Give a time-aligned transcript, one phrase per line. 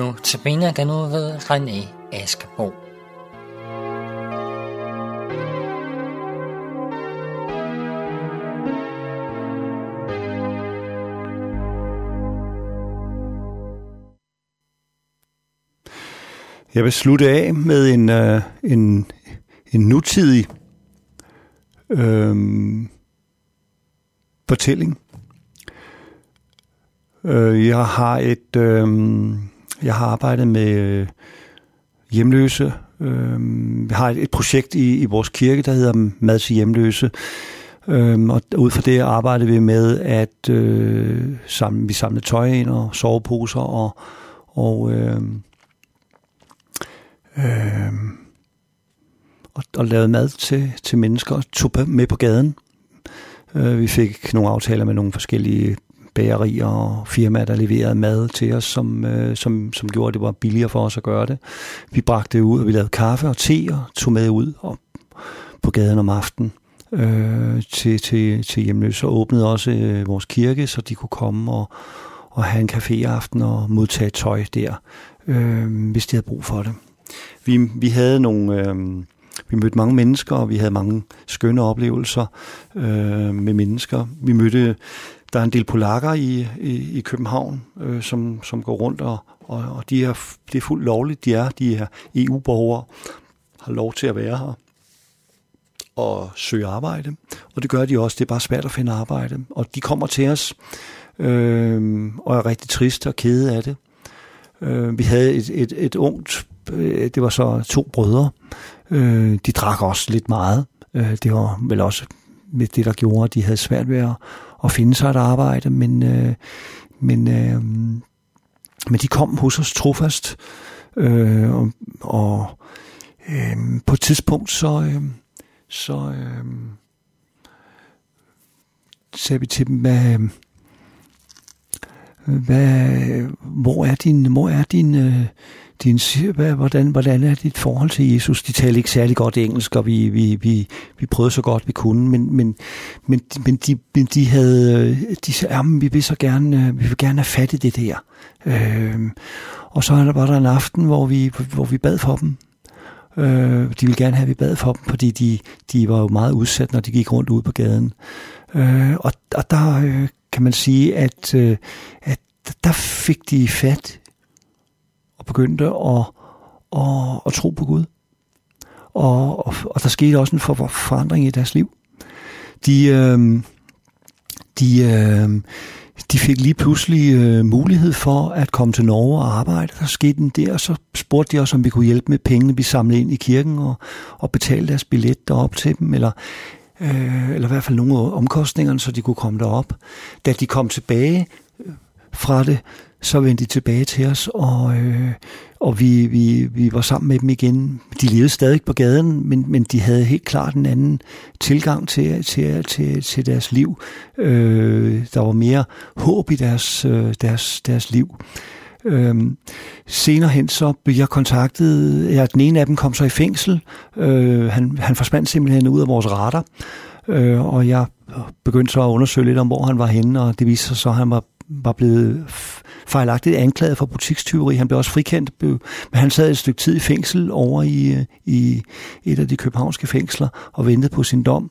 [0.00, 2.72] Nu tabiner kan nu ved René Askebo.
[16.74, 19.06] Jeg vil slutte af med en, uh, en,
[19.72, 20.46] en nutidig
[21.90, 22.36] øh,
[24.48, 24.98] fortælling.
[27.24, 28.88] Øh, jeg har et, øh,
[29.82, 31.06] jeg har arbejdet med øh,
[32.10, 32.72] hjemløse.
[33.00, 33.38] Øh,
[33.88, 37.10] vi har et, et projekt i, i vores kirke, der hedder Mad til hjemløse.
[37.88, 42.68] Øh, og ud fra det arbejder vi med, at øh, sammen, vi samler tøj ind
[42.68, 43.96] og soveposer og,
[44.46, 45.20] og øh,
[47.38, 47.92] øh,
[49.54, 52.54] og, og lavede mad til, til mennesker og tog med på gaden.
[53.54, 55.76] Øh, vi fik nogle aftaler med nogle forskellige
[56.14, 60.22] bagerier og firmaer, der leverede mad til os, som, øh, som, som gjorde, at det
[60.22, 61.38] var billigere for os at gøre det.
[61.90, 64.78] Vi bragte det ud, og vi lavede kaffe og te og tog med ud og
[65.62, 66.52] på gaden om aftenen
[66.92, 71.52] øh, til, til, til hjemløse og åbnede også øh, vores kirke, så de kunne komme
[71.52, 71.70] og,
[72.30, 74.74] og have en caféaften og modtage tøj der,
[75.26, 76.72] øh, hvis de havde brug for det.
[77.44, 78.68] Vi, vi havde nogle...
[78.68, 78.76] Øh,
[79.48, 82.26] vi mødte mange mennesker, og vi havde mange skønne oplevelser
[82.76, 84.06] øh, med mennesker.
[84.22, 84.76] Vi mødte,
[85.32, 89.18] der er en del polakker i, i, i København, øh, som, som går rundt, og,
[89.40, 90.12] og, og de er,
[90.52, 91.24] det er fuldt lovligt.
[91.24, 92.84] De er, de er EU-borgere,
[93.60, 94.58] har lov til at være her
[95.96, 97.16] og søge arbejde.
[97.56, 98.14] Og det gør de også.
[98.18, 99.44] Det er bare svært at finde arbejde.
[99.50, 100.54] Og de kommer til os
[101.18, 103.76] øh, og er rigtig triste og kede af det.
[104.60, 108.30] Øh, vi havde et, et, et ungt, øh, det var så to brødre,
[108.90, 110.66] Øh, de drak også lidt meget.
[110.94, 112.04] Øh, det var vel også
[112.52, 114.16] med det, der gjorde, at de havde svært ved at,
[114.64, 116.34] at finde sig et arbejde, men, øh,
[117.00, 117.62] men, øh,
[118.90, 120.36] men de kom hos os trofast,
[120.96, 122.58] øh, og, og
[123.28, 123.56] øh,
[123.86, 125.02] på et tidspunkt så, øh,
[125.68, 126.44] så øh,
[129.14, 130.18] sagde vi til dem, hvad,
[132.30, 132.88] hvad,
[133.42, 135.26] hvor er din, hvor er din, øh,
[135.82, 136.00] din,
[136.34, 138.42] hvad, hvordan, hvordan er dit forhold til Jesus?
[138.42, 140.68] De taler ikke særlig godt engelsk, og vi, vi, vi,
[140.98, 142.54] vi prøvede så godt vi kunne, men, men,
[143.06, 146.80] men, men, de, men de havde, øh, de sagde, jamen, vi vil så gerne, øh,
[146.80, 147.96] vi vil gerne have fat i det der.
[148.46, 149.10] Øh,
[149.70, 152.36] og så var der en aften, hvor vi, hvor vi bad for dem.
[153.16, 155.38] Øh, de ville gerne have, at vi bad for dem, fordi de,
[155.72, 157.92] de var jo meget udsat, når de gik rundt ude på gaden.
[158.54, 161.56] Øh, og, og der øh, kan man sige, at, øh,
[162.02, 162.20] at
[162.64, 164.00] der fik de fat
[165.18, 166.04] og begyndte at,
[166.76, 167.84] at, at tro på Gud.
[168.94, 171.70] Og, og, og der skete også en for, forandring i deres liv.
[172.66, 173.42] De, øh,
[174.60, 175.40] de, øh,
[176.12, 179.72] de fik lige pludselig øh, mulighed for at komme til Norge og arbejde.
[179.80, 182.56] Der skete en der, og så spurgte de os, om vi kunne hjælpe med pengene,
[182.56, 183.74] vi samlede ind i kirken, og,
[184.18, 186.10] og betale deres billet derop til dem, eller,
[186.80, 189.72] øh, eller i hvert fald nogle af omkostningerne, så de kunne komme derop.
[190.26, 191.26] Da de kom tilbage
[191.66, 191.72] øh,
[192.12, 192.58] fra det,
[193.02, 195.12] så vendte de tilbage til os, og, øh,
[195.60, 197.80] og vi, vi, vi var sammen med dem igen.
[198.00, 201.00] De levede stadig på gaden, men, men de havde helt klart en anden
[201.40, 203.78] tilgang til, til, til, til deres liv.
[204.18, 205.64] Øh, der var mere
[205.96, 208.16] håb i deres, øh, deres, deres liv.
[208.84, 209.36] Øhm,
[209.86, 213.60] senere hen så blev jeg kontaktet, ja, den ene af dem kom så i fængsel.
[213.96, 216.44] Øh, han, han forsvandt simpelthen ud af vores radar,
[217.08, 217.86] øh, og jeg
[218.44, 220.88] begyndte så at undersøge lidt om, hvor han var henne, og det viste sig så,
[220.88, 222.24] at han var, var blevet
[222.86, 224.56] fejlagtigt anklaget for butikstyveri.
[224.56, 225.60] Han blev også frikendt, men
[225.94, 228.62] han sad et stykke tid i fængsel over i, øh, i
[229.04, 231.50] et af de københavnske fængsler og ventede på sin dom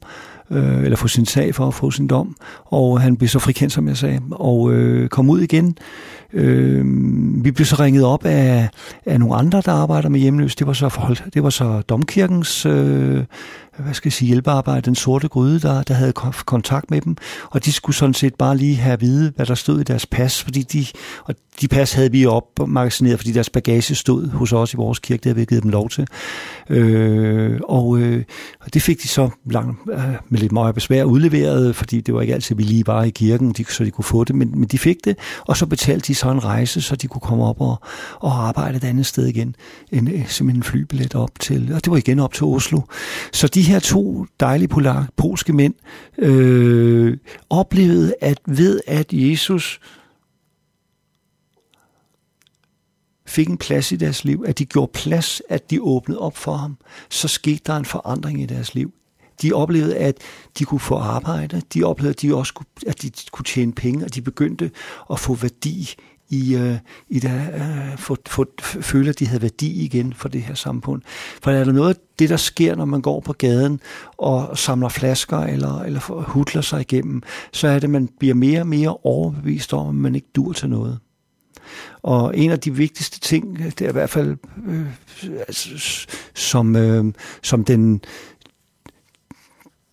[0.51, 3.73] øh, eller få sin sag for at få sin dom, og han blev så frikendt,
[3.73, 5.77] som jeg sagde, og øh, kom ud igen.
[6.33, 6.85] Øh,
[7.43, 8.69] vi blev så ringet op af,
[9.05, 10.55] af nogle andre, der arbejder med hjemløs.
[10.55, 13.23] Det var så, forhold, det var så Domkirkens øh,
[13.83, 16.13] hvad skal jeg sige, hjælpearbejde, den sorte gryde, der, der havde
[16.45, 17.17] kontakt med dem,
[17.49, 20.05] og de skulle sådan set bare lige have at vide, hvad der stod i deres
[20.05, 20.85] pas, fordi de,
[21.23, 24.99] og de pas havde vi op magasineret, fordi deres bagage stod hos os i vores
[24.99, 26.07] kirke, det havde vi givet dem lov til.
[26.69, 28.23] Øh, og, øh,
[28.61, 29.99] og det fik de så lang, øh,
[30.29, 33.51] med lidt meget besvær udleveret, fordi det var ikke altid, vi lige var i kirken,
[33.51, 36.15] de, så de kunne få det, men, men de fik det, og så betalte de
[36.15, 37.81] så en rejse, så de kunne komme op og,
[38.19, 39.55] og arbejde et andet sted igen,
[39.91, 42.81] en, øh, simpelthen en flybillet op til, og det var igen op til Oslo.
[43.33, 45.73] Så de her to dejlige polar, polske mænd
[46.17, 47.17] øh,
[47.49, 49.79] oplevede, at ved at Jesus
[53.25, 56.53] fik en plads i deres liv, at de gjorde plads, at de åbnede op for
[56.53, 56.77] ham,
[57.09, 58.93] så skete der en forandring i deres liv.
[59.41, 60.17] De oplevede, at
[60.59, 64.05] de kunne få arbejde, de oplevede, at de også kunne, at de kunne tjene penge,
[64.05, 64.71] og de begyndte
[65.11, 65.95] at få værdi
[66.29, 66.77] i, øh,
[67.09, 71.01] i det, øh, for, for, føle, at de havde værdi igen for det her samfund.
[71.43, 73.79] For er der noget af det, der sker, når man går på gaden
[74.17, 77.21] og samler flasker eller, eller hudler sig igennem,
[77.53, 80.53] så er det, at man bliver mere og mere overbevist om, at man ikke dur
[80.53, 80.99] til noget.
[82.01, 84.37] Og en af de vigtigste ting, det er i hvert fald
[84.67, 84.85] øh,
[85.47, 87.05] altså, som, øh,
[87.43, 88.01] som den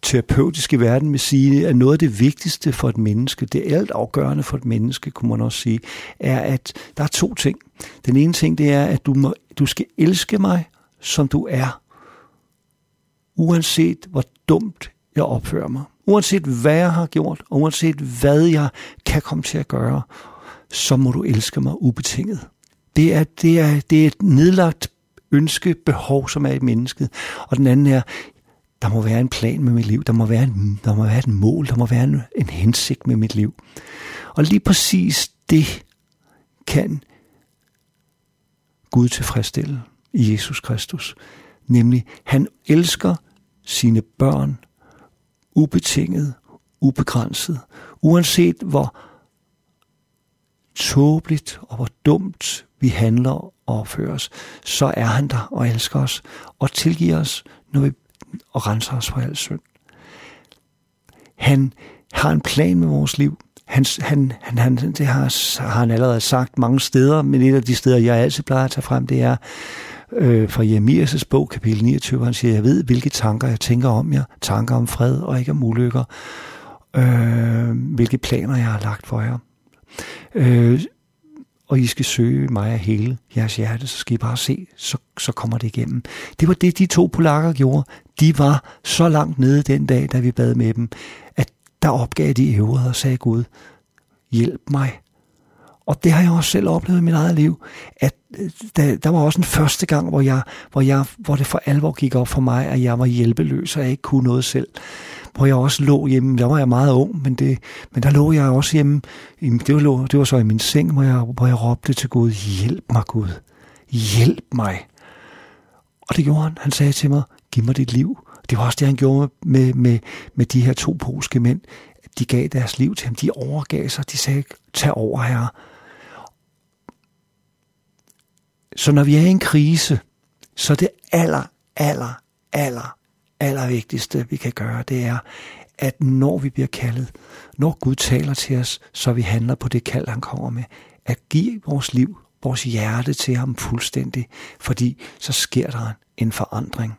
[0.06, 3.90] terapeutiske verden vil sige, at noget af det vigtigste for et menneske, det er alt
[3.90, 5.80] afgørende for et menneske, kunne man også sige,
[6.20, 7.58] er, at der er to ting.
[8.06, 10.68] Den ene ting, det er, at du, må, du skal elske mig,
[11.00, 11.80] som du er,
[13.36, 15.82] uanset hvor dumt jeg opfører mig.
[16.06, 18.68] Uanset hvad jeg har gjort, og uanset hvad jeg
[19.06, 20.02] kan komme til at gøre,
[20.72, 22.40] så må du elske mig ubetinget.
[22.96, 24.88] Det er, det er, det er et nedlagt
[25.32, 27.10] ønske, behov, som er i mennesket.
[27.48, 28.02] Og den anden er,
[28.82, 31.18] der må være en plan med mit liv, der må være, en, der må være
[31.18, 33.54] et mål, der må være en, en hensigt med mit liv.
[34.34, 35.84] Og lige præcis det
[36.66, 37.02] kan
[38.90, 39.82] Gud tilfredsstille
[40.12, 41.14] i Jesus Kristus.
[41.66, 43.14] Nemlig, han elsker
[43.64, 44.58] sine børn
[45.54, 46.34] ubetinget,
[46.80, 47.60] ubegrænset,
[48.02, 48.96] uanset hvor
[50.74, 54.30] tåbeligt og hvor dumt vi handler og opfører os,
[54.64, 56.22] så er han der og elsker os
[56.58, 57.90] og tilgiver os, når vi
[58.52, 59.60] og renser os for al synd.
[61.38, 61.72] Han
[62.12, 63.38] har en plan med vores liv.
[63.66, 67.62] Han, han, han, han, det har, har han allerede sagt mange steder, men et af
[67.62, 69.36] de steder, jeg altid plejer at tage frem, det er
[70.12, 74.12] øh, fra Jeremias' bog, kapitel 29, han siger, jeg ved, hvilke tanker jeg tænker om
[74.12, 76.04] jer, tanker om fred og ikke om ulykker,
[76.96, 79.38] øh, hvilke planer jeg har lagt for jer.
[80.34, 80.80] Øh,
[81.68, 84.98] og I skal søge mig af hele jeres hjerte, så skal I bare se, så,
[85.18, 86.02] så kommer det igennem.
[86.40, 87.84] Det var det, de to polakker gjorde.
[88.20, 90.88] De var så langt nede den dag, da vi bad med dem,
[91.36, 91.50] at
[91.82, 93.44] der opgav de øvrigt og sagde Gud,
[94.30, 95.00] hjælp mig.
[95.86, 97.64] Og det har jeg også selv oplevet i mit eget liv,
[97.96, 100.42] at øh, der, der var også en første gang, hvor, jeg,
[100.72, 103.82] hvor, jeg, hvor det for alvor gik op for mig, at jeg var hjælpeløs, og
[103.82, 104.68] jeg ikke kunne noget selv
[105.36, 106.38] hvor jeg også lå hjemme.
[106.38, 107.58] Der var jeg meget ung, men, det,
[107.92, 109.00] men der lå jeg også hjemme.
[109.40, 112.30] Det var, det var så i min seng, hvor jeg, hvor jeg råbte til Gud,
[112.30, 113.28] hjælp mig Gud,
[113.90, 114.86] hjælp mig.
[116.00, 116.58] Og det gjorde han.
[116.60, 117.22] Han sagde til mig,
[117.56, 118.18] giv mig dit liv.
[118.50, 119.98] Det var også det, han gjorde med, med,
[120.34, 121.60] med de her to polske mænd.
[122.18, 123.14] De gav deres liv til ham.
[123.14, 124.10] De overgav sig.
[124.12, 125.46] De sagde, tag over her.
[128.76, 130.00] Så når vi er i en krise,
[130.56, 131.42] så er det aller,
[131.76, 132.20] aller,
[132.52, 132.96] aller,
[133.40, 135.18] aller vigtigste, vi kan gøre, det er,
[135.78, 137.12] at når vi bliver kaldet,
[137.58, 140.64] når Gud taler til os, så vi handler på det kald, han kommer med,
[141.06, 144.28] at give vores liv, vores hjerte til ham fuldstændig,
[144.60, 146.98] fordi så sker der en forandring.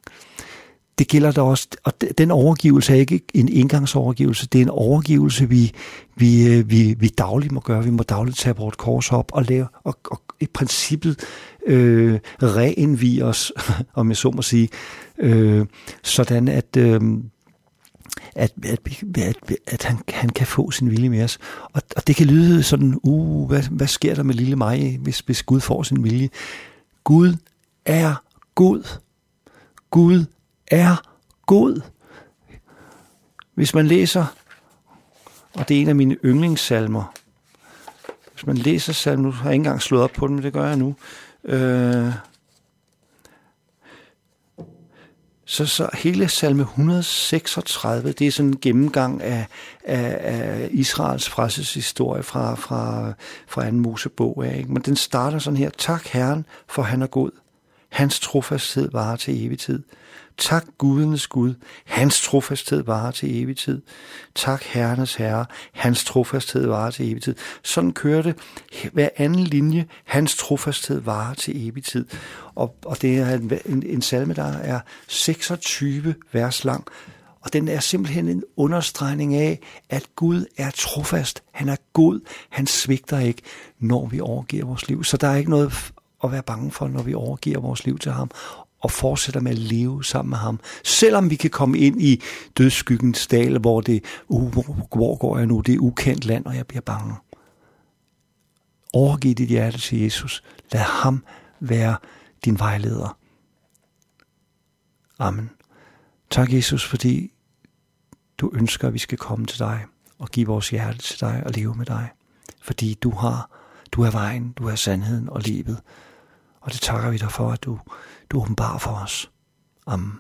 [0.98, 5.50] Det gælder der også, og den overgivelse er ikke en engangsovergivelse, det er en overgivelse,
[5.50, 5.72] vi,
[6.16, 7.84] vi, øh, vi, vi dagligt må gøre.
[7.84, 11.20] Vi må dagligt tage vores kors op og lave, og, og i princippet
[11.68, 13.52] øh, reinvige os,
[13.94, 14.70] om jeg så må sige,
[15.18, 15.66] øh,
[16.04, 17.02] sådan at, øh,
[18.36, 18.80] at, at,
[19.18, 21.38] at, at han, han kan få sin vilje med os.
[21.74, 25.20] Og, og det kan lyde sådan, uh, hvad, hvad sker der med lille mig, hvis,
[25.20, 26.30] hvis Gud får sin vilje?
[27.04, 27.34] Gud
[27.86, 28.24] er
[28.56, 29.00] god.
[29.92, 30.26] Gud
[30.72, 30.96] er
[31.46, 31.82] god.
[33.54, 34.26] Hvis man læser,
[35.54, 37.14] og det er en af mine yndlingssalmer,
[38.34, 40.54] hvis man læser salmen, nu har jeg ikke engang slået op på den, men det
[40.54, 40.96] gør jeg nu,
[41.44, 42.14] øh,
[45.50, 49.48] Så, så hele salme 136, det er sådan en gennemgang af,
[49.84, 53.14] af, af Israels frelseshistorie fra, fra,
[53.48, 54.46] fra anden Mosebog.
[54.46, 54.74] Af, ikke?
[54.74, 55.70] Men den starter sådan her.
[55.70, 57.32] Tak Herren, for han er god.
[57.90, 59.84] Hans trofasthed varer til evig tid.
[60.38, 61.54] Tak Gudens Gud,
[61.86, 63.82] hans trofasthed varer til evig tid.
[64.36, 67.36] Tak Herrenes Herre, hans trofasthed varer til evig tid.
[67.64, 68.36] Sådan kører det
[68.94, 72.06] hver anden linje, hans trofasthed varer til evig tid.
[72.56, 76.88] Og, og det er en, en, en salme, der er 26 vers lang,
[77.42, 81.44] og den er simpelthen en understregning af, at Gud er trofast.
[81.52, 82.20] Han er god.
[82.50, 83.42] Han svigter ikke,
[83.80, 85.04] når vi overgiver vores liv.
[85.04, 85.92] Så der er ikke noget
[86.24, 88.32] at være bange for, når vi overgiver vores liv til ham
[88.80, 90.60] og fortsætter med at leve sammen med ham.
[90.84, 92.22] Selvom vi kan komme ind i
[92.58, 94.54] dødsskyggens dal, hvor det, uh,
[94.96, 97.16] hvor går jeg nu, det er ukendt land, og jeg bliver bange.
[98.94, 100.44] Overgiv dit hjerte til Jesus.
[100.72, 101.24] Lad ham
[101.60, 101.98] være
[102.46, 103.18] din vejleder.
[105.20, 105.50] Amen.
[106.30, 107.32] Tak Jesus, fordi
[108.38, 109.86] du ønsker, at vi skal komme til dig
[110.20, 112.10] og give vores hjerte til dig og leve med dig.
[112.62, 113.52] Fordi du har,
[113.92, 115.82] du er vejen, du er sandheden og livet.
[116.68, 117.80] Og det takker vi dig for, at du,
[118.32, 119.32] du åbenbarer for os.
[119.86, 120.20] Amen.